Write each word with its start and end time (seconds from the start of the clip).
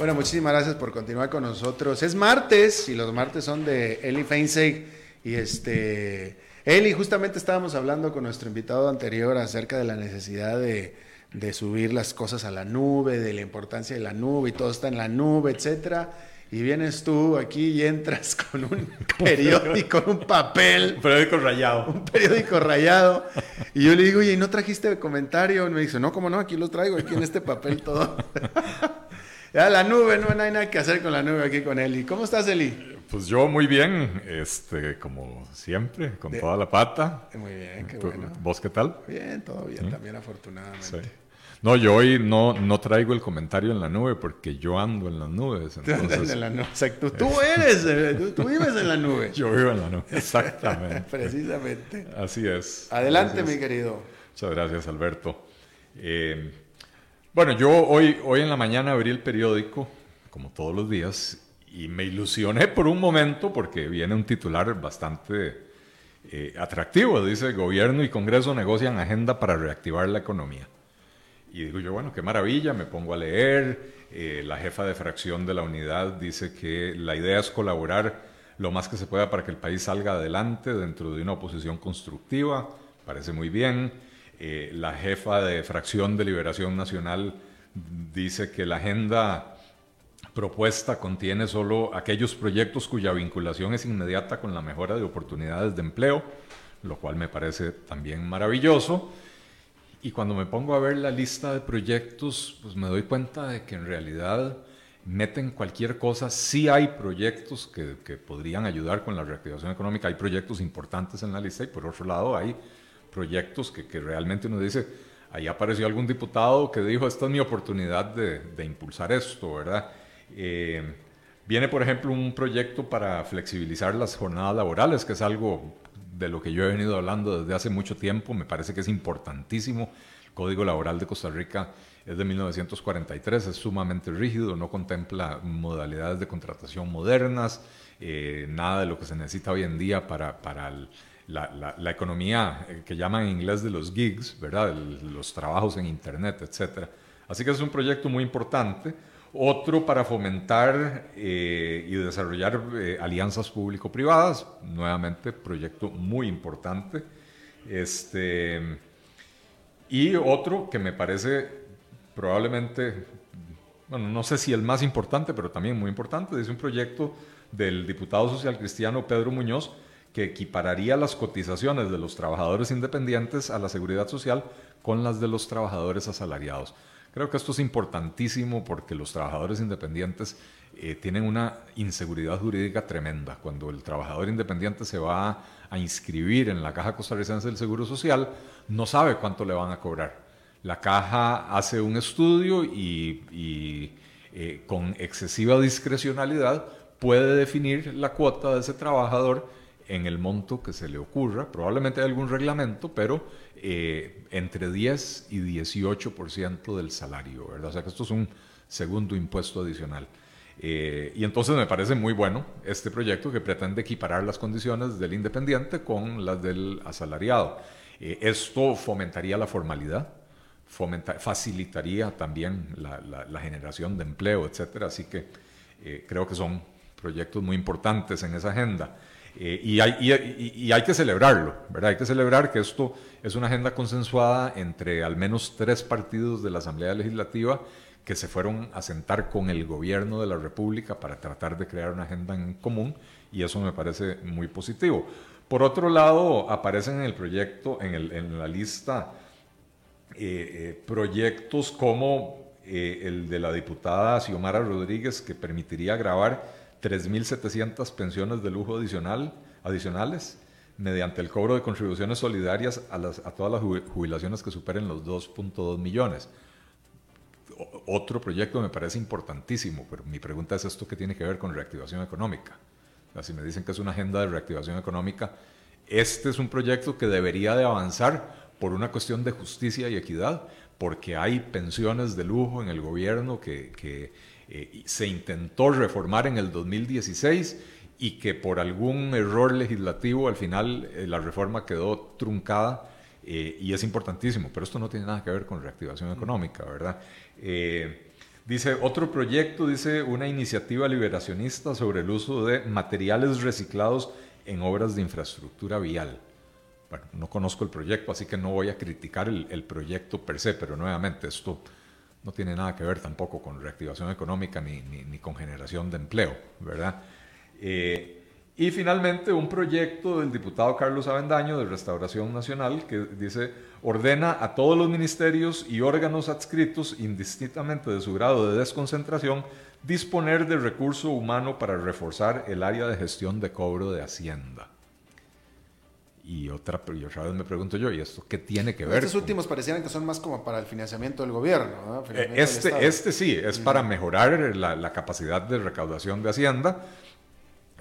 Bueno, 0.00 0.14
muchísimas 0.14 0.54
gracias 0.54 0.76
por 0.76 0.92
continuar 0.92 1.28
con 1.28 1.42
nosotros. 1.42 2.02
Es 2.02 2.14
martes 2.14 2.88
y 2.88 2.94
los 2.94 3.12
martes 3.12 3.44
son 3.44 3.66
de 3.66 4.00
Eli 4.02 4.24
Feinseig 4.24 4.86
y 5.22 5.34
este 5.34 6.38
Eli, 6.64 6.94
justamente 6.94 7.36
estábamos 7.36 7.74
hablando 7.74 8.10
con 8.10 8.22
nuestro 8.22 8.48
invitado 8.48 8.88
anterior 8.88 9.36
acerca 9.36 9.76
de 9.76 9.84
la 9.84 9.96
necesidad 9.96 10.58
de, 10.58 10.96
de 11.34 11.52
subir 11.52 11.92
las 11.92 12.14
cosas 12.14 12.44
a 12.44 12.50
la 12.50 12.64
nube, 12.64 13.18
de 13.18 13.34
la 13.34 13.42
importancia 13.42 13.94
de 13.94 14.00
la 14.00 14.14
nube 14.14 14.48
y 14.48 14.52
todo 14.52 14.70
está 14.70 14.88
en 14.88 14.96
la 14.96 15.08
nube, 15.08 15.50
etcétera 15.50 16.08
y 16.52 16.62
vienes 16.62 17.04
tú 17.04 17.36
aquí 17.36 17.68
y 17.68 17.82
entras 17.82 18.34
con 18.34 18.64
un 18.64 18.88
periódico, 19.18 20.02
un 20.06 20.18
papel. 20.20 20.94
Un 20.96 21.02
periódico 21.02 21.36
rayado. 21.36 21.86
Un 21.86 22.04
periódico 22.04 22.58
rayado. 22.58 23.24
Y 23.72 23.84
yo 23.84 23.94
le 23.94 24.02
digo, 24.02 24.18
oye, 24.18 24.32
¿y 24.32 24.36
no 24.36 24.50
trajiste 24.50 24.98
comentario? 24.98 25.68
Y 25.68 25.70
me 25.70 25.80
dice, 25.80 26.00
no, 26.00 26.12
¿cómo 26.12 26.28
no? 26.28 26.40
Aquí 26.40 26.56
lo 26.56 26.68
traigo, 26.68 26.96
aquí 26.96 27.14
en 27.14 27.22
este 27.22 27.40
papel 27.40 27.82
todo. 27.82 28.16
Ya 29.52 29.68
la 29.68 29.82
nube, 29.82 30.16
no, 30.18 30.28
hay 30.40 30.52
nada 30.52 30.70
que 30.70 30.78
hacer 30.78 31.02
con 31.02 31.10
la 31.10 31.24
nube 31.24 31.44
aquí 31.44 31.62
con 31.62 31.78
Eli. 31.78 32.04
¿Cómo 32.04 32.22
estás, 32.22 32.46
Eli? 32.46 32.98
Pues 33.10 33.26
yo 33.26 33.48
muy 33.48 33.66
bien, 33.66 34.22
este, 34.28 34.96
como 34.96 35.48
siempre, 35.52 36.12
con 36.18 36.30
toda 36.30 36.56
la 36.56 36.70
pata. 36.70 37.28
Muy 37.34 37.54
bien, 37.54 37.86
qué 37.88 37.96
bueno. 37.96 38.30
¿Vos 38.40 38.60
qué 38.60 38.70
tal? 38.70 38.98
Bien, 39.08 39.42
todo 39.42 39.64
bien, 39.64 39.90
también 39.90 40.14
afortunadamente. 40.14 41.10
No, 41.62 41.74
yo 41.74 41.96
hoy 41.96 42.20
no, 42.20 42.54
no 42.54 42.78
traigo 42.78 43.12
el 43.12 43.20
comentario 43.20 43.72
en 43.72 43.80
la 43.80 43.88
nube 43.88 44.14
porque 44.14 44.56
yo 44.56 44.78
ando 44.78 45.08
en 45.08 45.18
las 45.18 45.28
nubes. 45.28 45.76
Entonces, 45.84 46.30
en 46.30 46.40
la 46.40 46.50
nube. 46.50 46.62
Exacto. 46.62 47.10
Tú 47.18 47.28
eres, 47.40 47.84
eh, 47.86 48.32
tú, 48.34 48.44
vives 48.48 48.76
en 48.76 48.86
la 48.86 48.96
nube. 48.96 49.32
Yo 49.34 49.50
vivo 49.50 49.72
en 49.72 49.80
la 49.80 49.90
nube, 49.90 50.04
exactamente. 50.12 51.04
Precisamente. 51.10 52.06
Así 52.16 52.46
es. 52.46 52.90
Adelante, 52.92 53.42
mi 53.42 53.58
querido. 53.58 54.00
Muchas 54.30 54.50
gracias, 54.50 54.86
Alberto. 54.86 55.44
Eh, 55.96 56.50
bueno, 57.32 57.52
yo 57.56 57.70
hoy, 57.70 58.18
hoy 58.24 58.40
en 58.40 58.50
la 58.50 58.56
mañana 58.56 58.92
abrí 58.92 59.10
el 59.10 59.20
periódico, 59.20 59.88
como 60.30 60.50
todos 60.50 60.74
los 60.74 60.90
días, 60.90 61.40
y 61.72 61.88
me 61.88 62.04
ilusioné 62.04 62.66
por 62.68 62.88
un 62.88 62.98
momento 62.98 63.52
porque 63.52 63.88
viene 63.88 64.14
un 64.14 64.24
titular 64.24 64.80
bastante 64.80 65.70
eh, 66.30 66.54
atractivo. 66.58 67.24
Dice, 67.24 67.52
gobierno 67.52 68.02
y 68.02 68.08
Congreso 68.08 68.54
negocian 68.54 68.98
agenda 68.98 69.38
para 69.38 69.56
reactivar 69.56 70.08
la 70.08 70.18
economía. 70.18 70.66
Y 71.52 71.64
digo 71.64 71.80
yo, 71.80 71.92
bueno, 71.92 72.12
qué 72.12 72.22
maravilla, 72.22 72.72
me 72.72 72.84
pongo 72.84 73.14
a 73.14 73.16
leer. 73.16 74.00
Eh, 74.12 74.42
la 74.44 74.56
jefa 74.56 74.84
de 74.84 74.94
fracción 74.94 75.46
de 75.46 75.54
la 75.54 75.62
unidad 75.62 76.14
dice 76.14 76.52
que 76.52 76.94
la 76.96 77.14
idea 77.14 77.38
es 77.38 77.50
colaborar 77.50 78.28
lo 78.58 78.72
más 78.72 78.88
que 78.88 78.96
se 78.96 79.06
pueda 79.06 79.30
para 79.30 79.44
que 79.44 79.52
el 79.52 79.56
país 79.56 79.82
salga 79.82 80.12
adelante 80.12 80.74
dentro 80.74 81.14
de 81.14 81.22
una 81.22 81.32
oposición 81.32 81.78
constructiva. 81.78 82.68
Parece 83.06 83.32
muy 83.32 83.48
bien. 83.48 83.92
Eh, 84.42 84.70
la 84.72 84.94
jefa 84.94 85.42
de 85.42 85.62
fracción 85.62 86.16
de 86.16 86.24
Liberación 86.24 86.74
Nacional 86.74 87.34
dice 88.14 88.50
que 88.50 88.64
la 88.64 88.76
agenda 88.76 89.58
propuesta 90.32 90.98
contiene 90.98 91.46
solo 91.46 91.94
aquellos 91.94 92.34
proyectos 92.34 92.88
cuya 92.88 93.12
vinculación 93.12 93.74
es 93.74 93.84
inmediata 93.84 94.40
con 94.40 94.54
la 94.54 94.62
mejora 94.62 94.96
de 94.96 95.02
oportunidades 95.02 95.76
de 95.76 95.82
empleo, 95.82 96.22
lo 96.84 96.96
cual 96.96 97.16
me 97.16 97.28
parece 97.28 97.70
también 97.70 98.26
maravilloso. 98.26 99.12
Y 100.00 100.10
cuando 100.10 100.34
me 100.34 100.46
pongo 100.46 100.74
a 100.74 100.78
ver 100.78 100.96
la 100.96 101.10
lista 101.10 101.52
de 101.52 101.60
proyectos, 101.60 102.58
pues 102.62 102.74
me 102.74 102.86
doy 102.86 103.02
cuenta 103.02 103.46
de 103.46 103.64
que 103.64 103.74
en 103.74 103.84
realidad 103.84 104.56
meten 105.04 105.50
cualquier 105.50 105.98
cosa. 105.98 106.30
Sí 106.30 106.66
hay 106.66 106.88
proyectos 106.88 107.66
que, 107.66 107.98
que 108.02 108.16
podrían 108.16 108.64
ayudar 108.64 109.04
con 109.04 109.16
la 109.16 109.22
reactivación 109.22 109.70
económica, 109.70 110.08
hay 110.08 110.14
proyectos 110.14 110.62
importantes 110.62 111.22
en 111.22 111.34
la 111.34 111.42
lista 111.42 111.62
y 111.64 111.66
por 111.66 111.86
otro 111.86 112.06
lado 112.06 112.34
hay 112.34 112.56
proyectos 113.10 113.70
que, 113.70 113.86
que 113.86 114.00
realmente 114.00 114.46
uno 114.46 114.58
dice, 114.60 114.86
ahí 115.32 115.46
apareció 115.46 115.86
algún 115.86 116.06
diputado 116.06 116.70
que 116.70 116.80
dijo, 116.80 117.06
esta 117.06 117.26
es 117.26 117.30
mi 117.30 117.40
oportunidad 117.40 118.04
de, 118.06 118.40
de 118.40 118.64
impulsar 118.64 119.12
esto, 119.12 119.54
¿verdad? 119.54 119.90
Eh, 120.36 120.82
viene, 121.46 121.68
por 121.68 121.82
ejemplo, 121.82 122.12
un 122.12 122.34
proyecto 122.34 122.88
para 122.88 123.24
flexibilizar 123.24 123.94
las 123.94 124.16
jornadas 124.16 124.56
laborales, 124.56 125.04
que 125.04 125.12
es 125.12 125.22
algo 125.22 125.74
de 126.16 126.28
lo 126.28 126.42
que 126.42 126.52
yo 126.52 126.64
he 126.64 126.68
venido 126.68 126.96
hablando 126.96 127.40
desde 127.40 127.54
hace 127.54 127.70
mucho 127.70 127.96
tiempo, 127.96 128.34
me 128.34 128.44
parece 128.44 128.74
que 128.74 128.80
es 128.80 128.88
importantísimo. 128.88 129.90
El 130.26 130.32
Código 130.34 130.64
Laboral 130.64 130.98
de 130.98 131.06
Costa 131.06 131.30
Rica 131.30 131.70
es 132.06 132.16
de 132.16 132.24
1943, 132.24 133.46
es 133.46 133.56
sumamente 133.56 134.10
rígido, 134.10 134.56
no 134.56 134.68
contempla 134.68 135.40
modalidades 135.42 136.20
de 136.20 136.28
contratación 136.28 136.90
modernas, 136.90 137.62
eh, 138.00 138.46
nada 138.48 138.80
de 138.80 138.86
lo 138.86 138.98
que 138.98 139.06
se 139.06 139.16
necesita 139.16 139.52
hoy 139.52 139.62
en 139.62 139.78
día 139.78 140.06
para, 140.06 140.40
para 140.40 140.66
la, 141.30 141.90
economía 141.90 142.66
eh, 142.68 142.82
que 142.84 142.96
llaman 142.96 143.22
en 143.24 143.28
inglés 143.40 143.62
de 143.62 143.70
los 143.70 143.92
gigs, 143.92 144.38
¿verdad? 144.40 144.74
los 144.74 145.32
trabajos 145.32 145.76
en 145.76 145.86
Internet, 145.86 146.42
etc. 146.42 146.88
Así 147.28 147.44
que 147.44 147.50
es 147.50 147.60
un 147.60 147.68
proyecto 147.68 148.08
muy 148.08 148.22
importante. 148.22 148.94
Otro 149.32 149.86
para 149.86 150.04
fomentar 150.04 151.12
eh, 151.14 151.86
y 151.88 151.94
desarrollar 151.94 152.60
eh, 152.74 152.98
alianzas 153.00 153.48
público-privadas, 153.48 154.44
nuevamente 154.62 155.32
proyecto 155.32 155.88
muy 155.88 156.26
importante. 156.26 157.04
Este, 157.68 158.78
y 159.88 160.16
otro 160.16 160.68
que 160.68 160.80
me 160.80 160.92
parece 160.92 161.48
probablemente, 162.14 163.06
bueno, 163.88 164.08
no 164.08 164.24
sé 164.24 164.36
si 164.36 164.52
el 164.52 164.62
más 164.62 164.82
importante, 164.82 165.32
pero 165.32 165.50
también 165.50 165.78
muy 165.78 165.88
importante, 165.88 166.40
es 166.40 166.48
un 166.48 166.56
proyecto 166.56 167.14
del 167.52 167.86
diputado 167.86 168.28
social 168.28 168.58
cristiano 168.58 169.06
Pedro 169.06 169.30
Muñoz, 169.30 169.70
que 170.12 170.24
equipararía 170.24 170.96
las 170.96 171.14
cotizaciones 171.14 171.90
de 171.90 171.98
los 171.98 172.16
trabajadores 172.16 172.70
independientes 172.70 173.50
a 173.50 173.58
la 173.58 173.68
seguridad 173.68 174.08
social 174.08 174.44
con 174.82 175.04
las 175.04 175.20
de 175.20 175.28
los 175.28 175.46
trabajadores 175.48 176.08
asalariados. 176.08 176.74
Creo 177.12 177.28
que 177.28 177.36
esto 177.36 177.52
es 177.52 177.58
importantísimo 177.58 178.64
porque 178.64 178.94
los 178.94 179.12
trabajadores 179.12 179.60
independientes 179.60 180.36
eh, 180.76 180.94
tienen 180.94 181.24
una 181.24 181.58
inseguridad 181.76 182.38
jurídica 182.38 182.86
tremenda. 182.86 183.36
Cuando 183.36 183.70
el 183.70 183.82
trabajador 183.82 184.28
independiente 184.28 184.84
se 184.84 184.98
va 184.98 185.42
a 185.68 185.78
inscribir 185.78 186.48
en 186.48 186.62
la 186.62 186.72
Caja 186.72 186.94
Costarricense 186.94 187.48
del 187.48 187.56
Seguro 187.56 187.84
Social, 187.84 188.28
no 188.68 188.86
sabe 188.86 189.16
cuánto 189.16 189.44
le 189.44 189.54
van 189.54 189.72
a 189.72 189.80
cobrar. 189.80 190.30
La 190.62 190.80
caja 190.80 191.56
hace 191.56 191.80
un 191.80 191.96
estudio 191.96 192.64
y, 192.64 193.92
eh, 194.32 194.62
con 194.66 194.94
excesiva 194.98 195.58
discrecionalidad 195.58 196.66
puede 196.98 197.34
definir 197.34 197.94
la 197.94 198.12
cuota 198.12 198.54
de 198.54 198.60
ese 198.60 198.74
trabajador 198.74 199.48
en 199.90 200.06
el 200.06 200.18
monto 200.18 200.62
que 200.62 200.72
se 200.72 200.88
le 200.88 200.98
ocurra. 200.98 201.50
Probablemente 201.50 202.00
hay 202.00 202.06
algún 202.06 202.28
reglamento, 202.28 202.94
pero 202.94 203.26
eh, 203.56 204.24
entre 204.30 204.70
10 204.70 205.26
y 205.30 205.40
18% 205.40 206.76
del 206.76 206.92
salario, 206.92 207.48
¿verdad? 207.48 207.70
O 207.70 207.72
sea 207.72 207.82
que 207.82 207.88
esto 207.88 208.04
es 208.04 208.10
un 208.12 208.28
segundo 208.68 209.16
impuesto 209.16 209.62
adicional. 209.62 210.06
Eh, 210.60 211.12
y 211.16 211.24
entonces 211.24 211.56
me 211.56 211.66
parece 211.66 211.96
muy 211.96 212.12
bueno 212.12 212.46
este 212.64 212.90
proyecto 212.90 213.32
que 213.32 213.40
pretende 213.40 213.80
equiparar 213.80 214.22
las 214.22 214.38
condiciones 214.38 214.98
del 215.00 215.12
independiente 215.12 215.82
con 215.82 216.24
las 216.24 216.40
del 216.40 216.80
asalariado. 216.84 217.58
Eh, 217.98 218.18
esto 218.20 218.76
fomentaría 218.76 219.36
la 219.36 219.48
formalidad, 219.48 220.08
facilitaría 220.68 222.16
también 222.16 222.68
la, 222.76 223.40
generación 223.40 223.98
de 223.98 224.04
empleo, 224.04 224.46
etc. 224.46 224.84
Así 224.84 225.04
que 225.04 225.26
creo 226.06 226.28
que 226.28 226.36
son 226.36 226.62
proyectos 227.02 227.42
muy 227.42 227.56
importantes 227.56 228.22
en 228.22 228.34
esa 228.34 228.50
agenda. 228.50 228.96
Eh, 229.36 229.60
y, 229.62 229.80
hay, 229.80 230.82
que 230.82 230.94
celebrarlo, 230.94 231.54
¿verdad? 231.68 231.90
Hay 231.90 231.96
que 231.96 232.06
celebrar 232.06 232.50
que 232.50 232.58
esto 232.58 232.94
es 233.22 233.34
una 233.36 233.46
agenda 233.46 233.74
consensuada 233.74 234.52
entre 234.56 235.04
al 235.04 235.16
menos 235.16 235.54
tres 235.56 235.82
partidos 235.82 236.42
de 236.42 236.50
la 236.50 236.58
Asamblea 236.58 236.94
Legislativa 236.94 237.60
que 238.04 238.16
se 238.16 238.28
fueron 238.28 238.70
a 238.72 238.82
sentar 238.82 239.30
con 239.30 239.50
el 239.50 239.66
gobierno 239.66 240.20
de 240.20 240.26
la 240.26 240.36
República 240.36 240.98
para 240.98 241.20
tratar 241.20 241.56
de 241.56 241.66
crear 241.66 241.92
una 241.92 242.04
agenda 242.04 242.34
en 242.34 242.54
común 242.54 242.94
y 243.30 243.42
eso 243.42 243.60
me 243.60 243.72
parece 243.72 244.16
muy 244.24 244.48
positivo. 244.48 245.06
Por 245.48 245.62
otro 245.62 245.88
lado, 245.88 246.50
aparecen 246.50 246.96
en 246.96 247.02
el 247.02 247.14
proyecto, 247.14 247.78
en, 247.80 248.38
la 248.38 248.48
lista, 248.48 249.12
eh, 250.14 250.18
eh, 250.18 250.82
proyectos 250.86 251.70
como 251.70 252.40
el 252.64 253.28
de 253.28 253.38
la 253.38 253.52
diputada 253.52 254.20
Xiomara 254.20 254.60
Rodríguez 254.60 255.20
que 255.20 255.34
permitiría 255.34 255.96
grabar 255.96 256.59
3.700 256.82 257.92
pensiones 257.94 258.42
de 258.42 258.50
lujo 258.50 258.76
adicional, 258.76 259.34
adicionales 259.62 260.38
mediante 260.80 261.20
el 261.20 261.28
cobro 261.28 261.54
de 261.54 261.60
contribuciones 261.60 262.18
solidarias 262.18 262.82
a, 262.90 262.96
las, 262.96 263.18
a 263.20 263.30
todas 263.32 263.52
las 263.52 263.60
jubilaciones 263.60 264.42
que 264.42 264.50
superen 264.50 264.88
los 264.88 265.04
2.2 265.04 265.78
millones. 265.78 266.28
otro 267.86 268.20
proyecto 268.20 268.62
me 268.62 268.70
parece 268.70 268.96
importantísimo, 268.96 269.86
pero 269.90 270.04
mi 270.04 270.18
pregunta 270.18 270.56
es 270.56 270.64
esto 270.64 270.88
que 270.88 270.96
tiene 270.96 271.14
que 271.14 271.24
ver 271.24 271.38
con 271.38 271.54
reactivación 271.54 272.02
económica. 272.02 272.56
si 273.20 273.34
me 273.34 273.42
dicen 273.42 273.62
que 273.62 273.72
es 273.72 273.78
una 273.78 273.90
agenda 273.90 274.20
de 274.20 274.28
reactivación 274.28 274.78
económica, 274.78 275.32
este 275.86 276.30
es 276.30 276.38
un 276.38 276.48
proyecto 276.48 276.96
que 276.96 277.06
debería 277.06 277.54
de 277.56 277.64
avanzar 277.64 278.50
por 278.58 278.72
una 278.72 278.90
cuestión 278.90 279.22
de 279.22 279.32
justicia 279.32 279.88
y 279.90 279.96
equidad, 279.96 280.48
porque 280.78 281.16
hay 281.16 281.40
pensiones 281.40 282.16
de 282.16 282.24
lujo 282.24 282.62
en 282.62 282.70
el 282.70 282.80
gobierno 282.80 283.38
que, 283.38 283.70
que 283.72 284.12
eh, 284.52 284.82
se 284.84 285.06
intentó 285.06 285.70
reformar 285.70 286.26
en 286.26 286.36
el 286.36 286.50
2016 286.50 287.62
y 288.00 288.18
que 288.18 288.34
por 288.34 288.58
algún 288.58 289.14
error 289.14 289.52
legislativo 289.52 290.26
al 290.26 290.34
final 290.34 290.90
eh, 290.92 291.06
la 291.06 291.20
reforma 291.20 291.64
quedó 291.64 292.16
truncada 292.18 292.90
eh, 293.22 293.56
y 293.60 293.72
es 293.72 293.84
importantísimo, 293.84 294.50
pero 294.52 294.64
esto 294.64 294.80
no 294.80 294.88
tiene 294.88 295.06
nada 295.06 295.22
que 295.22 295.30
ver 295.30 295.46
con 295.46 295.62
reactivación 295.62 296.10
económica, 296.10 296.64
¿verdad? 296.64 297.00
Dice, 298.46 298.74
otro 298.74 299.12
proyecto, 299.12 299.68
dice, 299.68 300.02
una 300.02 300.26
iniciativa 300.26 300.88
liberacionista 300.88 301.76
sobre 301.76 302.00
el 302.00 302.10
uso 302.10 302.44
de 302.44 302.60
materiales 302.60 303.42
reciclados 303.42 304.10
en 304.46 304.62
obras 304.62 304.96
de 304.96 305.02
infraestructura 305.02 305.78
vial. 305.78 306.18
Bueno, 306.88 307.04
no 307.12 307.28
conozco 307.28 307.62
el 307.62 307.70
proyecto, 307.70 308.10
así 308.10 308.26
que 308.26 308.36
no 308.36 308.50
voy 308.50 308.68
a 308.68 308.76
criticar 308.76 309.28
el, 309.28 309.62
proyecto 309.62 310.20
per 310.20 310.40
se, 310.40 310.54
pero 310.54 310.76
nuevamente 310.76 311.28
esto 311.28 311.60
no 312.22 312.32
tiene 312.32 312.54
nada 312.54 312.76
que 312.76 312.84
ver 312.84 313.00
tampoco 313.00 313.40
con 313.40 313.60
reactivación 313.60 314.10
económica 314.10 314.60
ni, 314.60 314.82
ni, 314.82 315.18
con 315.18 315.34
generación 315.34 315.90
de 315.90 315.96
empleo, 315.96 316.36
¿verdad? 316.60 317.02
Eh, 317.60 318.20
y 318.56 318.70
finalmente 318.70 319.32
un 319.32 319.48
proyecto 319.48 320.20
del 320.20 320.30
diputado 320.30 320.76
Carlos 320.76 321.06
Avendaño 321.06 321.58
de 321.58 321.64
Restauración 321.64 322.34
Nacional 322.34 322.86
que 322.86 322.98
dice, 322.98 323.52
ordena 323.82 324.36
a 324.38 324.54
todos 324.54 324.76
los 324.76 324.88
ministerios 324.90 325.64
y 325.66 325.80
órganos 325.80 326.28
adscritos, 326.28 326.96
indistintamente 326.98 327.90
de 327.90 328.02
su 328.02 328.12
grado 328.12 328.50
de 328.50 328.58
desconcentración, 328.58 329.44
disponer 329.82 330.46
de 330.46 330.58
recurso 330.58 331.08
humano 331.08 331.58
para 331.58 331.78
reforzar 331.78 332.44
el 332.48 332.62
área 332.62 332.86
de 332.86 332.98
gestión 332.98 333.40
de 333.40 333.50
cobro 333.50 333.92
de 333.92 334.02
Hacienda. 334.02 334.68
Y 336.30 336.48
otra, 336.48 336.80
y 336.94 337.04
otra 337.04 337.24
vez 337.24 337.32
me 337.32 337.42
pregunto 337.42 337.76
yo, 337.76 337.90
¿y 337.90 338.00
esto 338.00 338.24
qué 338.28 338.38
tiene 338.38 338.76
que 338.76 338.86
ver? 338.86 338.98
Estos 338.98 339.16
últimos 339.16 339.48
parecieran 339.48 339.82
que 339.82 339.88
son 339.88 340.06
más 340.06 340.20
como 340.20 340.44
para 340.44 340.60
el 340.60 340.66
financiamiento 340.66 341.24
del 341.24 341.32
gobierno. 341.32 342.04
Eh, 342.14 342.34
este, 342.36 342.86
este 342.86 343.10
sí, 343.10 343.36
es 343.36 343.58
para 343.58 343.82
mejorar 343.82 344.54
la, 344.54 344.76
la 344.76 344.92
capacidad 344.92 345.42
de 345.42 345.58
recaudación 345.58 346.22
de 346.22 346.30
Hacienda 346.30 346.86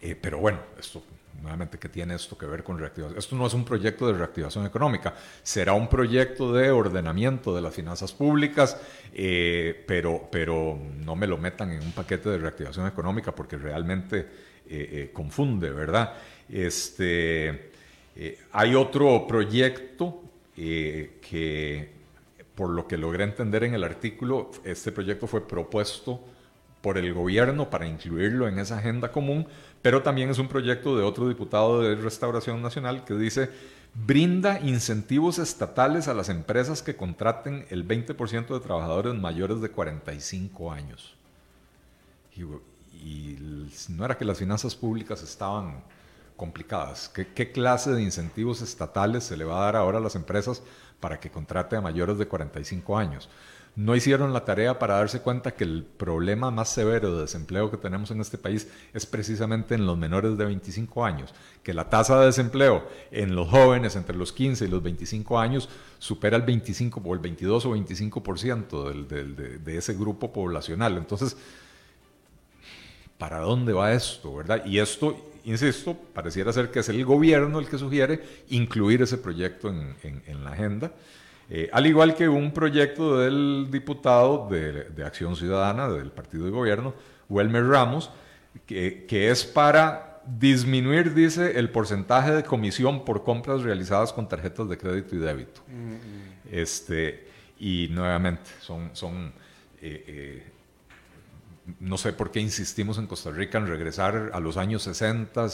eh, 0.02 0.16
pero 0.20 0.40
bueno, 0.40 0.60
esto 0.80 1.04
nuevamente 1.42 1.78
que 1.78 1.88
tiene 1.88 2.16
esto 2.16 2.38
que 2.38 2.46
ver 2.46 2.64
con 2.64 2.78
reactivación. 2.78 3.18
Esto 3.18 3.36
no 3.36 3.48
es 3.48 3.54
un 3.54 3.64
proyecto 3.64 4.08
de 4.08 4.14
reactivación 4.14 4.66
económica, 4.66 5.14
será 5.42 5.74
un 5.74 5.88
proyecto 5.88 6.52
de 6.52 6.70
ordenamiento 6.70 7.56
de 7.56 7.62
las 7.62 7.74
finanzas 7.74 8.12
públicas, 8.12 8.78
eh, 9.14 9.84
pero, 9.88 10.28
pero 10.32 10.78
no 10.98 11.16
me 11.16 11.28
lo 11.28 11.38
metan 11.38 11.72
en 11.72 11.82
un 11.82 11.92
paquete 11.94 12.30
de 12.30 12.40
reactivación 12.40 12.88
económica 12.88 13.34
porque 13.34 13.58
realmente 13.58 14.28
eh, 14.68 15.12
confunde, 15.14 15.70
¿verdad? 15.70 16.14
Este, 16.50 17.72
hay 18.52 18.76
otro 18.76 19.26
proyecto 19.28 20.22
que, 20.56 21.90
por 22.56 22.70
lo 22.70 22.88
que 22.88 22.98
logré 22.98 23.24
entender 23.24 23.64
en 23.64 23.74
el 23.74 23.84
artículo, 23.84 24.52
este 24.64 24.92
proyecto 24.92 25.28
fue 25.28 25.48
propuesto 25.48 26.22
por 26.82 26.98
el 26.98 27.14
gobierno 27.14 27.70
para 27.70 27.88
incluirlo 27.88 28.48
en 28.48 28.60
esa 28.60 28.78
agenda 28.78 29.12
común, 29.12 29.48
pero 29.82 30.02
también 30.02 30.30
es 30.30 30.40
un 30.40 30.48
proyecto 30.48 30.98
de 30.98 31.04
otro 31.04 31.28
diputado 31.28 31.82
de 31.82 31.96
Restauración 31.96 32.62
Nacional 32.62 33.04
que 33.06 33.14
dice, 33.16 33.50
brinda 33.94 34.60
incentivos 34.60 35.40
estatales 35.40 36.08
a 36.08 36.14
las 36.14 36.30
empresas 36.30 36.82
que 36.82 36.96
contraten 36.96 37.66
el 37.70 37.88
20% 37.88 38.48
de 38.48 38.60
trabajadores 38.60 39.14
mayores 39.16 39.62
de 39.62 39.70
45 39.70 40.72
años. 40.72 41.16
Y, 42.36 43.38
no 43.90 44.06
era 44.06 44.18
que 44.18 44.26
las 44.26 44.38
finanzas 44.38 44.76
públicas 44.76 45.24
estaban 45.24 45.84
complicadas. 46.40 47.10
¿Qué, 47.10 47.28
¿Qué, 47.28 47.52
clase 47.52 47.92
de 47.92 48.02
incentivos 48.02 48.62
estatales 48.62 49.26
se 49.26 49.38
le 49.38 49.46
va 49.46 49.60
a 49.60 49.66
dar 49.66 49.76
ahora 49.76 50.00
a 50.00 50.02
las 50.02 50.16
empresas 50.16 50.64
para 51.00 51.20
que 51.20 51.30
contrate 51.30 51.76
a 51.76 51.82
mayores 51.82 52.18
de 52.18 52.28
45 52.28 52.98
años? 52.98 53.30
no 53.80 53.96
hicieron 53.96 54.34
la 54.34 54.44
tarea 54.44 54.78
para 54.78 54.96
darse 54.96 55.22
cuenta 55.22 55.52
que 55.52 55.64
el 55.64 55.84
problema 55.86 56.52
más 56.52 56.68
severo 56.68 57.16
de 57.16 57.22
desempleo 57.22 57.72
que 57.72 57.78
tenemos 57.78 58.12
en 58.12 58.20
este 58.20 58.38
país 58.38 58.68
es 58.94 59.06
precisamente 59.06 59.74
en 59.74 59.86
los 59.86 59.98
menores 59.98 60.38
de 60.38 60.44
25 60.44 61.06
años, 61.06 61.34
que 61.64 61.74
la 61.74 61.90
tasa 61.90 62.20
de 62.20 62.26
desempleo 62.26 62.86
en 63.10 63.36
los 63.36 63.48
jóvenes 63.48 63.96
entre 63.96 64.18
los 64.18 64.34
15 64.34 64.66
y 64.66 64.68
los 64.68 64.84
25 64.84 65.40
años 65.40 65.70
supera 65.98 66.36
el 66.36 66.44
25 66.44 67.02
o 67.04 67.14
el 67.14 67.20
22 67.20 67.66
o 67.66 67.76
25% 67.76 69.08
de, 69.08 69.60
de 69.60 69.78
ese 69.78 69.94
grupo 69.94 70.34
poblacional. 70.34 70.98
Entonces, 70.98 71.38
¿para 73.20 73.38
dónde 73.38 73.74
va 73.74 73.94
esto? 73.94 74.34
¿verdad? 74.34 74.66
Y 74.66 74.80
esto, 74.80 75.32
insisto, 75.44 75.96
pareciera 76.14 76.52
ser 76.52 76.72
que 76.72 76.80
es 76.80 76.90
el 76.90 77.06
gobierno 77.06 77.60
el 77.60 77.70
que 77.70 77.78
sugiere 77.78 78.22
incluir 78.50 79.04
ese 79.04 79.20
proyecto 79.20 79.70
en 79.70 80.44
la 80.44 80.54
agenda. 80.54 80.92
Eh, 81.52 81.68
al 81.74 81.88
igual 81.88 82.14
que 82.14 82.30
un 82.30 82.52
proyecto 82.52 83.18
del 83.18 83.70
diputado 83.72 84.48
de, 84.50 85.04
Acción 85.04 85.36
Ciudadana 85.36 85.90
del 85.90 86.12
partido 86.12 86.46
de 86.46 86.52
gobierno, 86.52 86.94
Welmer 87.28 87.66
Ramos, 87.66 88.12
que, 88.68 89.08
es 89.10 89.46
para 89.46 90.22
disminuir, 90.28 91.16
dice, 91.16 91.58
el 91.58 91.72
porcentaje 91.72 92.32
de 92.32 92.44
comisión 92.44 93.04
por 93.04 93.24
compras 93.24 93.64
realizadas 93.64 94.14
con 94.14 94.28
tarjetas 94.28 94.70
de 94.70 94.78
crédito 94.78 95.16
y 95.16 95.20
débito. 95.20 95.62
Mm, 95.68 95.94
mm. 95.94 96.00
Este, 96.52 97.28
y 97.58 97.88
nuevamente, 97.90 98.52
son, 98.60 98.92
son 98.94 99.34
eh, 99.82 100.04
eh, 100.08 100.44
no 101.80 101.98
sé 101.98 102.14
por 102.14 102.32
qué 102.32 102.40
insistimos 102.40 102.98
en 102.98 103.08
Costa 103.08 103.32
Rica 103.32 103.58
en 103.58 103.68
regresar 103.68 104.32
a 104.34 104.40
los 104.40 104.58
años 104.58 104.84
60 104.84 105.48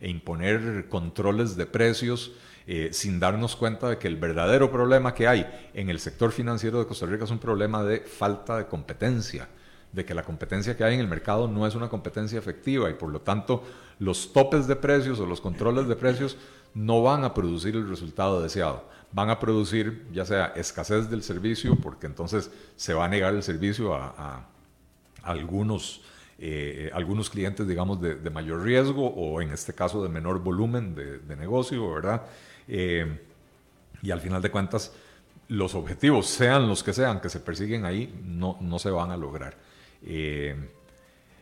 e 0.00 0.08
imponer 0.08 0.86
controles 0.88 1.56
de 1.56 1.66
precios 1.66 2.32
eh, 2.66 2.90
sin 2.92 3.20
darnos 3.20 3.56
cuenta 3.56 3.88
de 3.88 3.98
que 3.98 4.08
el 4.08 4.16
verdadero 4.16 4.70
problema 4.70 5.14
que 5.14 5.26
hay 5.26 5.46
en 5.74 5.88
el 5.88 6.00
sector 6.00 6.32
financiero 6.32 6.78
de 6.78 6.86
Costa 6.86 7.06
Rica 7.06 7.24
es 7.24 7.30
un 7.30 7.38
problema 7.38 7.82
de 7.82 8.00
falta 8.00 8.58
de 8.58 8.66
competencia, 8.66 9.48
de 9.92 10.04
que 10.04 10.14
la 10.14 10.22
competencia 10.22 10.76
que 10.76 10.84
hay 10.84 10.94
en 10.94 11.00
el 11.00 11.08
mercado 11.08 11.48
no 11.48 11.66
es 11.66 11.74
una 11.74 11.88
competencia 11.88 12.38
efectiva 12.38 12.90
y 12.90 12.94
por 12.94 13.10
lo 13.10 13.20
tanto 13.20 13.64
los 13.98 14.32
topes 14.32 14.66
de 14.66 14.76
precios 14.76 15.18
o 15.20 15.26
los 15.26 15.40
controles 15.40 15.88
de 15.88 15.96
precios 15.96 16.36
no 16.74 17.02
van 17.02 17.24
a 17.24 17.34
producir 17.34 17.74
el 17.74 17.88
resultado 17.88 18.42
deseado. 18.42 18.84
Van 19.12 19.30
a 19.30 19.40
producir 19.40 20.06
ya 20.12 20.24
sea 20.24 20.52
escasez 20.54 21.08
del 21.08 21.22
servicio, 21.22 21.76
porque 21.76 22.06
entonces 22.06 22.50
se 22.76 22.92
va 22.94 23.06
a 23.06 23.08
negar 23.08 23.34
el 23.34 23.42
servicio 23.42 23.94
a, 23.94 24.46
algunos, 25.22 26.02
eh, 26.38 26.90
algunos 26.92 27.30
clientes, 27.30 27.66
digamos, 27.66 28.00
de, 28.00 28.30
mayor 28.30 28.62
riesgo 28.62 29.06
o 29.06 29.40
en 29.40 29.50
este 29.50 29.72
caso 29.72 30.02
de 30.02 30.08
menor 30.08 30.40
volumen 30.40 30.94
de, 30.94 31.36
negocio, 31.36 31.92
¿verdad? 31.92 32.22
Eh, 32.66 33.20
y 34.02 34.10
al 34.10 34.20
final 34.20 34.42
de 34.42 34.50
cuentas, 34.50 34.92
los 35.48 35.74
objetivos, 35.74 36.26
sean 36.26 36.68
los 36.68 36.82
que 36.82 36.92
sean, 36.92 37.20
que 37.20 37.28
se 37.28 37.40
persiguen 37.40 37.84
ahí, 37.84 38.14
no, 38.24 38.58
no 38.60 38.78
se 38.78 38.90
van 38.90 39.10
a 39.10 39.16
lograr. 39.16 39.56
Eh, 40.04 40.54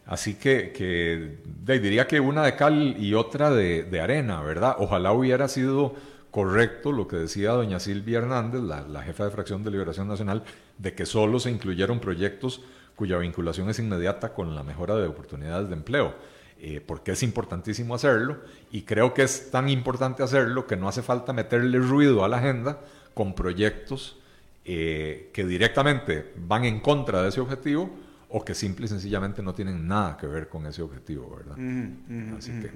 así 0.07 0.35
que, 0.35 1.39
diría 1.65 2.07
que 2.07 2.21
una 2.21 2.45
de 2.45 2.57
cal 2.57 2.97
y 2.99 3.15
otra 3.15 3.51
de, 3.51 4.01
arena, 4.01 4.41
¿verdad? 4.43 4.77
Ojalá 4.79 5.13
hubiera 5.13 5.49
sido 5.49 5.95
correcto 6.31 6.93
lo 6.93 7.09
que 7.09 7.17
decía 7.17 7.53
doña 7.53 7.81
Silvia 7.81 8.19
Hernández, 8.19 8.63
la, 8.63 9.03
jefa 9.03 9.25
de 9.25 9.31
fracción 9.31 9.65
de 9.65 9.71
Liberación 9.71 10.09
Nacional, 10.09 10.45
de 10.79 10.95
que 10.95 11.07
solo 11.07 11.41
se 11.41 11.51
incluyeron 11.51 11.99
proyectos 11.99 12.63
cuya 12.97 13.19
vinculación 13.19 13.69
es 13.71 13.79
inmediata 13.79 14.33
con 14.33 14.55
la 14.55 14.63
mejora 14.63 14.97
de 14.97 15.07
oportunidades 15.07 15.69
de 15.69 15.75
empleo. 15.75 16.15
Eh, 16.59 16.81
porque 16.85 17.13
es 17.13 17.23
importantísimo 17.23 17.95
hacerlo 17.95 18.39
y 18.73 18.83
creo 18.83 19.13
que 19.13 19.23
es 19.23 19.51
tan 19.51 19.69
importante 19.69 20.23
hacerlo 20.23 20.67
que 20.67 20.75
no 20.75 20.89
hace 20.89 21.03
falta 21.03 21.35
meterle 21.35 21.79
ruido 21.79 22.25
a 22.25 22.29
la 22.29 22.39
agenda 22.39 22.81
con 23.13 23.35
proyectos 23.35 24.17
eh, 24.65 25.29
que 25.35 25.45
directamente 25.45 26.33
van 26.35 26.65
en 26.65 26.81
contra 26.81 27.23
de 27.23 27.29
ese 27.29 27.43
objetivo 27.43 27.91
o 28.31 28.43
que 28.43 28.55
simple 28.55 28.87
y 28.87 28.89
sencillamente 28.89 29.43
no 29.43 29.53
tienen 29.53 29.87
nada 29.87 30.17
que 30.17 30.27
ver 30.27 30.49
con 30.49 30.65
ese 30.65 30.81
objetivo, 30.81 31.37
¿verdad? 31.37 31.59
Así 32.39 32.51
que 32.53 32.71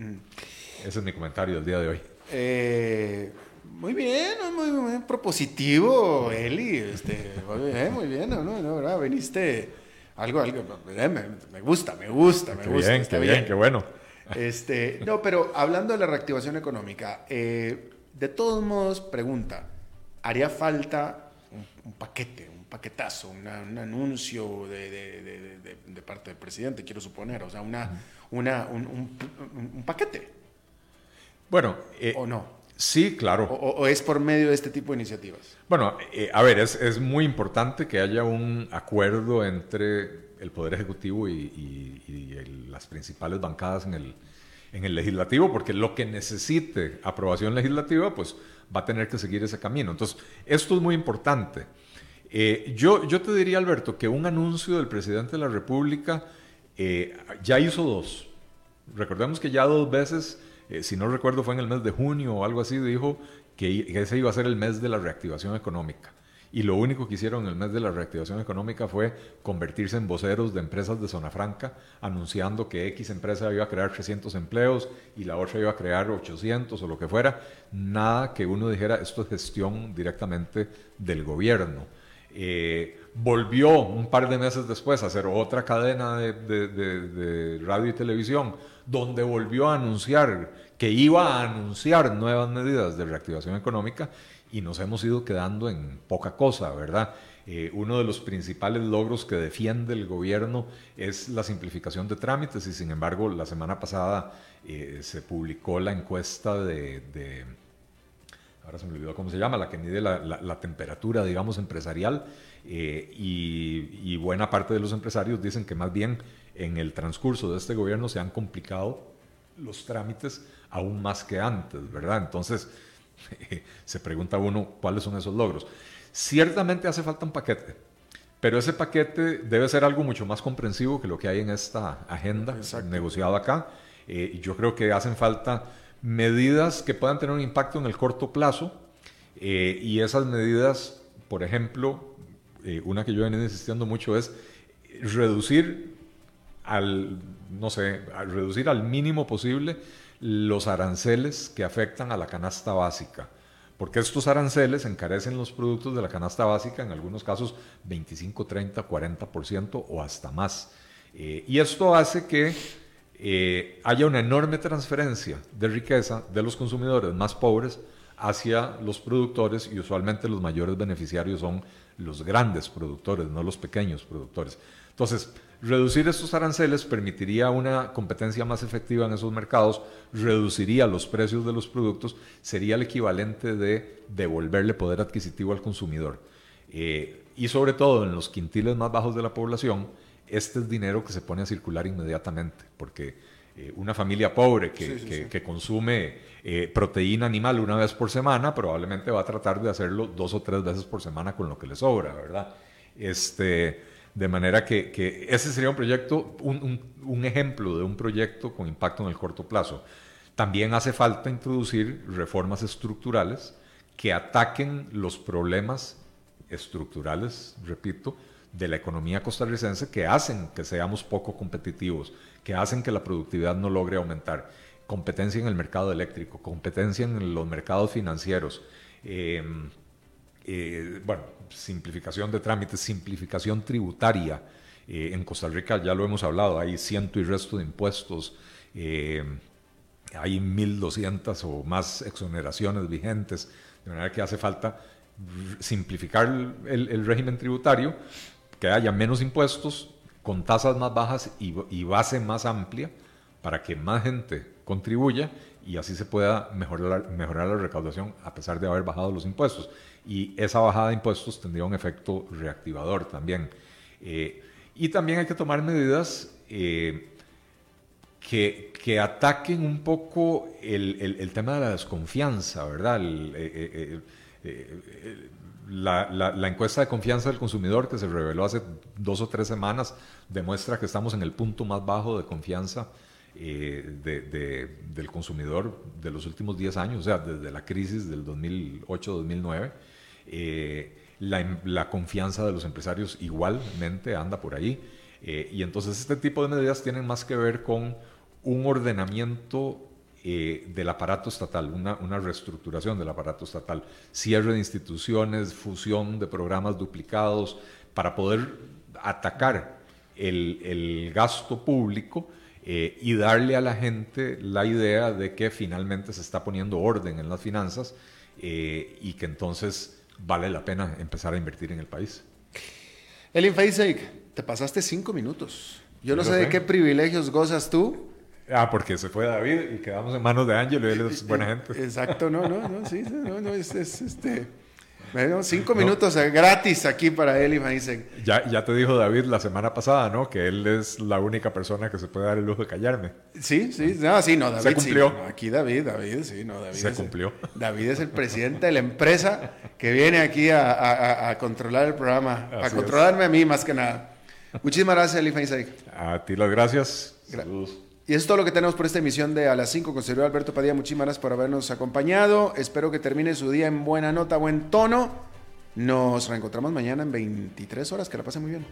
ese 0.86 0.98
es 0.98 1.02
mi 1.02 1.14
comentario 1.14 1.54
del 1.54 1.64
día 1.64 1.78
de 1.80 1.88
hoy. 1.88 2.00
Eh, 2.32 3.32
muy 3.64 3.94
bien, 3.94 4.36
muy, 4.54 4.98
propositivo, 5.00 6.30
Eli. 6.30 6.76
Este, 6.76 7.32
muy 7.48 7.72
bien, 7.72 7.92
muy 7.94 8.06
bien, 8.06 8.28
¿no? 8.28 8.44
¿no? 8.44 8.76
¿verdad? 8.76 8.98
Veniste 9.00 9.70
algo, 10.20 10.40
algo, 10.40 10.62
me, 10.84 11.60
gusta, 11.62 11.94
me 11.94 12.08
gusta, 12.08 12.54
me 12.54 12.66
gusta. 12.66 12.90
Bien, 12.90 13.06
qué 13.06 13.18
bien, 13.18 13.44
qué 13.46 13.54
bueno. 13.54 13.82
Este, 14.34 15.00
no, 15.06 15.22
pero 15.22 15.50
hablando 15.54 15.94
de 15.94 15.98
la 15.98 16.06
reactivación 16.06 16.56
económica, 16.56 17.24
eh, 17.28 17.90
de 18.12 18.28
todos 18.28 18.62
modos, 18.62 19.00
pregunta, 19.00 19.64
¿haría 20.22 20.50
falta 20.50 21.30
un, 21.84 21.92
paquete, 21.94 22.50
un 22.50 22.64
paquetazo, 22.64 23.30
un 23.30 23.48
anuncio 23.48 24.66
de, 24.68 24.90
de, 25.86 26.02
parte 26.02 26.30
del 26.30 26.38
presidente, 26.38 26.84
quiero 26.84 27.00
suponer? 27.00 27.42
O 27.42 27.50
sea, 27.50 27.62
una, 27.62 27.90
una, 28.30 28.66
un, 28.70 28.86
un, 28.86 29.82
paquete. 29.84 30.28
Bueno, 31.48 31.76
eh, 31.98 32.12
¿o 32.14 32.26
no? 32.26 32.59
Sí, 32.80 33.14
claro. 33.14 33.44
O, 33.44 33.86
es 33.86 34.00
por 34.00 34.20
medio 34.20 34.48
de 34.48 34.54
este 34.54 34.70
tipo 34.70 34.92
de 34.92 35.00
iniciativas? 35.00 35.58
Bueno, 35.68 35.98
eh, 36.14 36.30
a 36.32 36.42
ver, 36.42 36.58
es, 36.58 36.98
muy 36.98 37.26
importante 37.26 37.86
que 37.86 38.00
haya 38.00 38.24
un 38.24 38.68
acuerdo 38.70 39.44
entre 39.44 40.30
el 40.40 40.50
Poder 40.50 40.72
Ejecutivo 40.72 41.28
y, 41.28 42.64
las 42.70 42.86
principales 42.86 43.38
bancadas 43.38 43.84
en 43.84 43.92
el, 43.92 44.14
en 44.72 44.86
el 44.86 44.94
legislativo, 44.94 45.52
porque 45.52 45.74
lo 45.74 45.94
que 45.94 46.06
necesite 46.06 47.00
aprobación 47.02 47.54
legislativa, 47.54 48.14
pues 48.14 48.34
va 48.74 48.80
a 48.80 48.84
tener 48.86 49.08
que 49.08 49.18
seguir 49.18 49.44
ese 49.44 49.58
camino. 49.58 49.90
Entonces, 49.90 50.16
esto 50.46 50.76
es 50.76 50.80
muy 50.80 50.94
importante. 50.94 51.66
Eh, 52.30 52.72
yo, 52.74 53.06
yo 53.06 53.20
te 53.20 53.34
diría, 53.34 53.58
Alberto, 53.58 53.98
que 53.98 54.08
un 54.08 54.24
anuncio 54.24 54.78
del 54.78 54.88
presidente 54.88 55.32
de 55.32 55.38
la 55.38 55.48
República 55.48 56.24
eh, 56.78 57.14
ya 57.42 57.60
hizo 57.60 57.82
dos. 57.82 58.26
Recordemos 58.96 59.38
que 59.38 59.50
ya 59.50 59.64
dos 59.64 59.90
veces 59.90 60.40
eh, 60.70 60.82
si 60.82 60.96
no 60.96 61.08
recuerdo 61.08 61.42
fue 61.42 61.54
en 61.54 61.60
el 61.60 61.68
mes 61.68 61.82
de 61.82 61.90
junio 61.90 62.34
o 62.34 62.44
algo 62.44 62.60
así, 62.60 62.78
dijo 62.78 63.18
que, 63.56 63.86
ese 64.00 64.16
iba 64.16 64.30
a 64.30 64.32
ser 64.32 64.46
el 64.46 64.56
mes 64.56 64.80
de 64.80 64.88
la 64.88 64.98
reactivación 64.98 65.54
económica. 65.56 66.12
y 66.52 66.64
lo 66.64 66.74
único 66.74 67.06
que 67.06 67.14
hicieron 67.14 67.44
en 67.44 67.50
el 67.50 67.54
mes 67.54 67.72
de 67.72 67.78
la 67.78 67.92
reactivación 67.92 68.40
económica 68.40 68.88
fue 68.88 69.12
convertirse 69.42 69.96
en 69.96 70.08
voceros 70.08 70.52
de 70.52 70.58
empresas 70.58 71.00
de 71.00 71.06
zona 71.06 71.30
franca, 71.30 71.74
anunciando 72.00 72.68
que 72.68 72.88
X 72.88 73.10
empresa 73.10 73.52
iba 73.52 73.62
a 73.64 73.68
crear 73.68 73.92
300 73.92 74.34
empleos 74.34 74.88
y 75.16 75.24
la 75.24 75.36
otra 75.36 75.60
iba 75.60 75.70
a 75.70 75.76
crear 75.76 76.10
800 76.10 76.82
o 76.82 76.86
lo 76.88 76.98
que 76.98 77.06
fuera. 77.06 77.40
Nada 77.70 78.34
que 78.34 78.46
uno 78.46 78.68
dijera, 78.68 78.96
esto 78.96 79.22
es 79.22 79.28
gestión 79.28 79.94
directamente 79.94 80.68
del 80.98 81.22
gobierno. 81.22 81.86
Eh, 82.32 82.96
volvió 83.14 83.80
un 83.80 84.08
par 84.08 84.28
de 84.28 84.38
meses 84.38 84.68
después 84.68 85.02
a 85.02 85.06
hacer 85.06 85.26
otra 85.26 85.64
cadena 85.64 86.16
de, 86.18 87.60
radio 87.64 87.90
y 87.90 87.92
televisión, 87.92 88.54
donde 88.90 89.22
volvió 89.22 89.68
a 89.68 89.74
anunciar 89.74 90.50
que 90.76 90.90
iba 90.90 91.36
a 91.36 91.42
anunciar 91.42 92.14
nuevas 92.14 92.48
medidas 92.48 92.96
de 92.96 93.04
reactivación 93.04 93.54
económica 93.54 94.10
y 94.50 94.62
nos 94.62 94.80
hemos 94.80 95.04
ido 95.04 95.24
quedando 95.24 95.68
en 95.68 96.00
poca 96.08 96.36
cosa, 96.36 96.70
¿verdad? 96.74 97.14
Eh, 97.46 97.70
uno 97.72 97.98
de 97.98 98.04
los 98.04 98.20
principales 98.20 98.82
logros 98.82 99.24
que 99.24 99.36
defiende 99.36 99.92
el 99.94 100.06
gobierno 100.06 100.66
es 100.96 101.28
la 101.28 101.42
simplificación 101.42 102.08
de 102.08 102.16
trámites 102.16 102.66
y 102.66 102.72
sin 102.72 102.90
embargo 102.90 103.28
la 103.28 103.46
semana 103.46 103.78
pasada 103.78 104.32
eh, 104.66 105.00
se 105.02 105.22
publicó 105.22 105.80
la 105.80 105.92
encuesta 105.92 106.62
de, 106.62 107.44
ahora 108.64 108.78
se 108.78 108.86
me 108.86 108.94
olvidó 108.94 109.14
cómo 109.14 109.30
se 109.30 109.38
llama, 109.38 109.56
la 109.56 109.68
que 109.68 109.78
mide 109.78 110.00
la, 110.00 110.60
temperatura, 110.60 111.24
digamos, 111.24 111.58
empresarial 111.58 112.24
eh, 112.66 113.12
y, 113.16 114.16
buena 114.16 114.50
parte 114.50 114.74
de 114.74 114.80
los 114.80 114.92
empresarios 114.92 115.40
dicen 115.40 115.64
que 115.64 115.74
más 115.74 115.92
bien 115.92 116.18
en 116.54 116.76
el 116.76 116.92
transcurso 116.92 117.50
de 117.50 117.58
este 117.58 117.74
gobierno 117.74 118.08
se 118.08 118.20
han 118.20 118.30
complicado 118.30 119.00
los 119.58 119.84
trámites 119.84 120.44
aún 120.70 121.02
más 121.02 121.24
que 121.24 121.40
antes, 121.40 121.90
¿verdad? 121.90 122.18
Entonces, 122.18 122.68
se 123.84 124.00
pregunta 124.00 124.38
uno 124.38 124.66
cuáles 124.80 125.02
son 125.02 125.16
esos 125.16 125.34
logros. 125.34 125.66
Ciertamente 126.12 126.88
hace 126.88 127.02
falta 127.02 127.24
un 127.24 127.32
paquete, 127.32 127.76
pero 128.40 128.58
ese 128.58 128.72
paquete 128.72 129.38
debe 129.38 129.68
ser 129.68 129.84
algo 129.84 130.02
mucho 130.02 130.26
más 130.26 130.42
comprensivo 130.42 131.00
que 131.00 131.08
lo 131.08 131.18
que 131.18 131.28
hay 131.28 131.40
en 131.40 131.50
esta 131.50 132.04
agenda 132.08 132.56
negociada 132.84 133.38
acá. 133.38 133.68
Eh, 134.08 134.40
yo 134.42 134.56
creo 134.56 134.74
que 134.74 134.92
hacen 134.92 135.16
falta 135.16 135.66
medidas 136.02 136.82
que 136.82 136.94
puedan 136.94 137.18
tener 137.18 137.34
un 137.34 137.40
impacto 137.40 137.78
en 137.78 137.86
el 137.86 137.96
corto 137.96 138.32
plazo 138.32 138.72
eh, 139.36 139.78
y 139.80 140.00
esas 140.00 140.24
medidas, 140.26 141.00
por 141.28 141.42
ejemplo, 141.42 142.16
eh, 142.64 142.80
una 142.84 143.04
que 143.04 143.12
yo 143.12 143.20
he 143.20 143.24
venido 143.24 143.42
insistiendo 143.42 143.86
mucho 143.86 144.16
es 144.16 144.32
reducir 145.02 145.99
al, 146.70 147.18
no 147.50 147.68
sé, 147.68 148.00
reducir 148.28 148.68
al 148.68 148.84
mínimo 148.84 149.26
posible 149.26 149.76
los 150.20 150.68
aranceles 150.68 151.48
que 151.48 151.64
afectan 151.64 152.12
a 152.12 152.16
la 152.16 152.26
canasta 152.26 152.72
básica, 152.72 153.28
porque 153.76 153.98
estos 153.98 154.28
aranceles 154.28 154.84
encarecen 154.84 155.36
los 155.36 155.50
productos 155.50 155.96
de 155.96 156.02
la 156.02 156.08
canasta 156.08 156.44
básica, 156.44 156.84
en 156.84 156.92
algunos 156.92 157.24
casos 157.24 157.56
25, 157.84 158.46
30, 158.46 158.88
40% 158.88 159.84
o 159.88 160.00
hasta 160.00 160.30
más. 160.30 160.70
Eh, 161.12 161.44
y 161.48 161.58
esto 161.58 161.92
hace 161.96 162.26
que 162.26 162.54
eh, 163.14 163.80
haya 163.82 164.06
una 164.06 164.20
enorme 164.20 164.58
transferencia 164.58 165.38
de 165.50 165.66
riqueza 165.66 166.22
de 166.32 166.42
los 166.44 166.56
consumidores 166.56 167.12
más 167.14 167.34
pobres 167.34 167.80
hacia 168.16 168.76
los 168.80 169.00
productores 169.00 169.68
y 169.72 169.80
usualmente 169.80 170.28
los 170.28 170.40
mayores 170.40 170.76
beneficiarios 170.76 171.40
son 171.40 171.64
los 172.00 172.22
grandes 172.24 172.68
productores, 172.68 173.28
no 173.28 173.42
los 173.42 173.56
pequeños 173.56 174.02
productores. 174.04 174.58
Entonces, 174.90 175.32
reducir 175.62 176.08
estos 176.08 176.34
aranceles 176.34 176.84
permitiría 176.84 177.50
una 177.50 177.92
competencia 177.92 178.44
más 178.44 178.62
efectiva 178.62 179.06
en 179.06 179.12
esos 179.12 179.32
mercados, 179.32 179.80
reduciría 180.12 180.86
los 180.86 181.06
precios 181.06 181.46
de 181.46 181.52
los 181.52 181.68
productos, 181.68 182.16
sería 182.42 182.74
el 182.74 182.82
equivalente 182.82 183.56
de 183.56 184.02
devolverle 184.08 184.74
poder 184.74 185.00
adquisitivo 185.00 185.52
al 185.52 185.62
consumidor. 185.62 186.20
Eh, 186.70 187.22
y 187.36 187.48
sobre 187.48 187.72
todo 187.72 188.04
en 188.04 188.14
los 188.14 188.28
quintiles 188.28 188.76
más 188.76 188.92
bajos 188.92 189.14
de 189.14 189.22
la 189.22 189.32
población, 189.32 189.88
este 190.26 190.60
es 190.60 190.68
dinero 190.68 191.04
que 191.04 191.12
se 191.12 191.22
pone 191.22 191.42
a 191.42 191.46
circular 191.46 191.86
inmediatamente, 191.86 192.64
porque 192.76 193.16
eh, 193.56 193.72
una 193.76 193.94
familia 193.94 194.34
pobre 194.34 194.72
que, 194.72 195.42
consume 195.44 196.14
eh, 196.44 196.70
proteína 196.72 197.26
animal 197.26 197.60
una 197.60 197.76
vez 197.76 197.92
por 197.92 198.10
semana 198.10 198.54
probablemente 198.54 199.10
va 199.10 199.20
a 199.20 199.24
tratar 199.24 199.60
de 199.60 199.68
hacerlo 199.68 200.06
dos 200.06 200.34
o 200.34 200.42
tres 200.42 200.62
veces 200.62 200.84
por 200.84 201.02
semana 201.02 201.34
con 201.34 201.48
lo 201.48 201.58
que 201.58 201.66
le 201.66 201.74
sobra, 201.74 202.14
¿verdad? 202.14 202.54
Este, 202.96 203.80
de 204.14 204.28
manera 204.28 204.64
que, 204.64 205.26
ese 205.28 205.52
sería 205.52 205.70
un 205.70 205.76
proyecto, 205.76 206.36
un, 206.40 207.24
ejemplo 207.24 207.76
de 207.76 207.84
un 207.84 207.96
proyecto 207.96 208.54
con 208.54 208.68
impacto 208.68 209.02
en 209.02 209.08
el 209.08 209.16
corto 209.16 209.46
plazo. 209.48 209.84
También 210.34 210.72
hace 210.74 210.92
falta 210.92 211.28
introducir 211.28 212.04
reformas 212.08 212.62
estructurales 212.62 213.56
que 213.96 214.12
ataquen 214.12 214.88
los 214.92 215.18
problemas 215.18 215.98
estructurales, 216.48 217.56
repito, 217.64 218.16
de 218.52 218.68
la 218.68 218.76
economía 218.76 219.22
costarricense 219.22 219.90
que 219.90 220.06
hacen 220.06 220.48
que 220.54 220.64
seamos 220.64 221.04
poco 221.04 221.36
competitivos, 221.36 222.12
que 222.42 222.54
hacen 222.54 222.82
que 222.82 222.90
la 222.90 223.04
productividad 223.04 223.54
no 223.54 223.70
logre 223.70 223.96
aumentar. 223.96 224.50
Competencia 224.86 225.40
en 225.40 225.46
el 225.46 225.54
mercado 225.54 225.92
eléctrico, 225.92 226.38
competencia 226.38 227.04
en 227.04 227.34
los 227.34 227.46
mercados 227.46 227.92
financieros. 227.92 228.62
Eh, 229.04 229.42
eh, 230.44 231.00
bueno, 231.04 231.22
simplificación 231.48 232.30
de 232.30 232.40
trámites, 232.40 232.80
simplificación 232.80 233.62
tributaria. 233.62 234.42
Eh, 234.88 235.10
en 235.12 235.24
Costa 235.24 235.48
Rica 235.48 235.80
ya 235.82 235.94
lo 235.94 236.04
hemos 236.04 236.24
hablado, 236.24 236.58
hay 236.58 236.76
ciento 236.76 237.20
y 237.20 237.24
resto 237.24 237.58
de 237.58 237.62
impuestos, 237.64 238.36
hay 238.74 240.40
1.200 240.40 241.44
o 241.44 241.62
más 241.62 242.02
exoneraciones 242.02 242.88
vigentes, 242.88 243.48
de 243.84 243.90
manera 243.90 244.10
que 244.10 244.22
hace 244.22 244.36
falta 244.36 244.80
simplificar 245.58 246.26
el, 246.66 247.06
régimen 247.06 247.38
tributario, 247.38 247.94
que 248.60 248.68
haya 248.68 248.92
menos 248.92 249.22
impuestos, 249.22 249.90
con 250.22 250.44
tasas 250.44 250.76
más 250.76 250.92
bajas 250.92 251.30
y, 251.40 251.82
base 251.84 252.20
más 252.20 252.44
amplia, 252.44 252.90
para 253.42 253.62
que 253.62 253.74
más 253.74 254.02
gente 254.02 254.46
contribuya 254.64 255.30
y 255.66 255.78
así 255.78 255.96
se 255.96 256.04
pueda 256.04 256.50
mejorar, 256.54 257.08
mejorar 257.10 257.48
la 257.48 257.56
recaudación 257.56 258.14
a 258.22 258.34
pesar 258.34 258.60
de 258.60 258.66
haber 258.66 258.82
bajado 258.82 259.10
los 259.10 259.24
impuestos 259.24 259.70
y 260.06 260.34
esa 260.36 260.60
bajada 260.60 260.88
de 260.88 260.94
impuestos 260.94 261.40
tendría 261.40 261.64
un 261.64 261.74
efecto 261.74 262.26
reactivador 262.30 263.06
también. 263.06 263.48
Eh, 264.02 264.42
y 264.74 264.88
también 264.88 265.20
hay 265.20 265.26
que 265.26 265.34
tomar 265.34 265.62
medidas 265.62 266.34
eh, 266.48 267.08
que, 268.20 268.72
que, 268.82 269.00
ataquen 269.00 269.64
un 269.64 269.80
poco 269.80 270.48
el, 270.62 271.16
el, 271.18 271.32
tema 271.32 271.54
de 271.54 271.60
la 271.60 271.70
desconfianza, 271.70 272.64
¿verdad? 272.64 273.00
Eh, 273.02 274.00
la, 275.68 276.10
la, 276.10 276.32
la, 276.32 276.48
encuesta 276.48 276.80
de 276.80 276.88
confianza 276.88 277.28
del 277.30 277.38
consumidor 277.38 277.88
que 277.88 277.98
se 277.98 278.08
reveló 278.08 278.44
hace 278.44 278.62
dos 278.96 279.20
o 279.20 279.28
tres 279.28 279.48
semanas 279.48 279.94
demuestra 280.28 280.78
que 280.78 280.86
estamos 280.86 281.14
en 281.14 281.22
el 281.22 281.32
punto 281.32 281.64
más 281.64 281.84
bajo 281.84 282.18
de 282.18 282.24
confianza 282.24 282.88
de, 283.34 284.76
del 284.92 285.10
consumidor 285.10 285.82
de 286.00 286.10
los 286.10 286.26
últimos 286.26 286.58
10 286.58 286.76
años, 286.76 287.00
o 287.00 287.02
sea, 287.02 287.18
desde 287.18 287.50
la 287.50 287.64
crisis 287.64 288.08
del 288.08 288.24
2008-2009. 288.24 289.72
Eh, 290.26 290.96
la, 291.20 291.90
confianza 291.90 292.44
de 292.46 292.52
los 292.52 292.64
empresarios 292.64 293.18
igualmente 293.20 294.16
anda 294.16 294.40
por 294.40 294.54
ahí. 294.54 294.80
Eh, 295.22 295.50
y 295.52 295.62
entonces 295.62 296.00
este 296.00 296.16
tipo 296.16 296.42
de 296.42 296.54
medidas 296.54 296.82
tienen 296.82 297.06
más 297.06 297.24
que 297.24 297.36
ver 297.36 297.62
con 297.62 297.96
un 298.42 298.66
ordenamiento 298.66 299.89
eh, 300.22 300.66
del 300.74 300.88
aparato 300.88 301.28
estatal, 301.28 301.70
una, 301.72 301.96
una, 301.96 302.18
reestructuración 302.18 302.98
del 302.98 303.08
aparato 303.08 303.44
estatal, 303.44 303.84
cierre 304.12 304.52
de 304.52 304.58
instituciones, 304.58 305.54
fusión 305.54 306.18
de 306.18 306.26
programas 306.26 306.76
duplicados, 306.78 307.58
para 307.94 308.14
poder 308.14 308.58
atacar 309.02 309.78
el, 310.16 310.60
el 310.62 311.12
gasto 311.12 311.64
público 311.64 312.28
y 312.62 313.14
darle 313.14 313.56
a 313.56 313.60
la 313.60 313.74
gente 313.74 314.38
la 314.40 314.64
idea 314.66 315.12
de 315.12 315.34
que 315.34 315.50
finalmente 315.50 316.12
se 316.12 316.20
está 316.20 316.44
poniendo 316.44 316.78
orden 316.78 317.18
en 317.18 317.28
las 317.28 317.40
finanzas 317.40 317.94
y 318.38 319.12
que 319.14 319.24
entonces 319.24 320.00
vale 320.18 320.50
la 320.50 320.64
pena 320.64 320.96
empezar 321.00 321.34
a 321.34 321.36
invertir 321.36 321.72
en 321.72 321.80
el 321.80 321.86
país. 321.86 322.22
Elin 323.32 323.54
Feisek, 323.54 324.34
te 324.34 324.42
pasaste 324.42 324.82
cinco 324.82 325.12
minutos. 325.12 325.80
Yo 326.02 326.16
no 326.16 326.24
sé 326.24 326.32
de 326.32 326.48
qué 326.48 326.60
privilegios 326.60 327.30
gozas 327.30 327.70
tú. 327.70 328.09
Ah, 328.52 328.68
porque 328.70 328.98
se 328.98 329.08
fue 329.08 329.26
David 329.26 329.72
y 329.74 329.78
quedamos 329.78 330.14
en 330.14 330.22
manos 330.22 330.46
de 330.46 330.56
Ángel 330.56 330.84
y 330.84 330.88
él 330.88 331.00
es 331.10 331.26
buena 331.26 331.46
gente. 331.46 331.72
Exacto, 331.82 332.30
no, 332.30 332.48
no, 332.48 332.68
no, 332.68 332.86
sí, 332.86 333.02
no, 333.02 333.40
no, 333.40 333.54
es, 333.54 333.74
es 333.74 334.02
este 334.02 334.46
bueno, 335.12 335.42
cinco 335.42 335.74
minutos 335.74 336.14
gratis 336.14 336.86
aquí 336.86 337.10
para 337.10 337.40
él 337.40 337.54
y 337.54 337.60
me 337.60 337.80
Ya, 338.24 338.48
ya 338.48 338.64
te 338.64 338.72
dijo 338.74 338.96
David 338.96 339.24
la 339.24 339.40
semana 339.40 339.74
pasada, 339.74 340.08
¿no? 340.08 340.30
Que 340.30 340.46
él 340.46 340.64
es 340.66 341.00
la 341.00 341.18
única 341.18 341.52
persona 341.52 341.90
que 341.90 341.98
se 341.98 342.06
puede 342.06 342.26
dar 342.26 342.38
el 342.38 342.46
lujo 342.46 342.62
de 342.62 342.68
callarme. 342.68 343.10
Sí, 343.40 343.72
sí, 343.72 343.96
no, 343.98 344.22
sí, 344.22 344.36
no, 344.36 344.52
David. 344.52 344.62
Se 344.62 344.74
cumplió. 344.74 345.12
aquí 345.26 345.50
David, 345.50 345.86
David, 345.86 346.22
sí, 346.22 346.44
no, 346.44 346.60
David. 346.60 346.76
Se 346.76 346.92
cumplió. 346.92 347.32
David 347.56 347.90
es 347.90 348.00
el 348.00 348.10
presidente 348.10 348.66
de 348.66 348.72
la 348.72 348.78
empresa 348.78 349.52
que 349.78 349.92
viene 349.92 350.20
aquí 350.20 350.50
a, 350.50 351.36
controlar 351.40 351.88
el 351.88 351.94
programa, 351.94 352.48
a 352.62 352.70
controlarme 352.70 353.24
a 353.24 353.28
mí 353.28 353.44
más 353.44 353.64
que 353.64 353.74
nada. 353.74 354.14
Muchísimas 354.62 354.94
gracias, 354.94 355.18
Eli 355.18 355.32
Feinstein. 355.32 355.66
A 355.96 356.24
ti 356.24 356.36
las 356.36 356.50
gracias. 356.50 357.16
Saludos. 357.28 357.89
Y 358.06 358.14
eso 358.14 358.22
es 358.22 358.26
todo 358.26 358.38
lo 358.38 358.44
que 358.44 358.50
tenemos 358.50 358.74
por 358.74 358.86
esta 358.86 358.98
emisión 358.98 359.34
de 359.34 359.48
A 359.48 359.54
las 359.54 359.70
5 359.70 359.94
con 359.94 360.02
Sergio 360.02 360.24
Alberto 360.24 360.52
Padilla. 360.52 360.74
Muchísimas 360.74 361.06
gracias 361.06 361.22
por 361.22 361.32
habernos 361.32 361.70
acompañado. 361.70 362.52
Espero 362.56 362.90
que 362.90 362.98
termine 362.98 363.34
su 363.34 363.50
día 363.50 363.66
en 363.66 363.84
buena 363.84 364.10
nota, 364.10 364.36
buen 364.36 364.70
tono. 364.70 365.10
Nos 365.76 366.28
reencontramos 366.28 366.72
mañana 366.72 367.04
en 367.04 367.12
23 367.12 367.92
horas. 367.92 368.08
Que 368.08 368.18
la 368.18 368.24
pasen 368.24 368.42
muy 368.42 368.50
bien. 368.50 368.66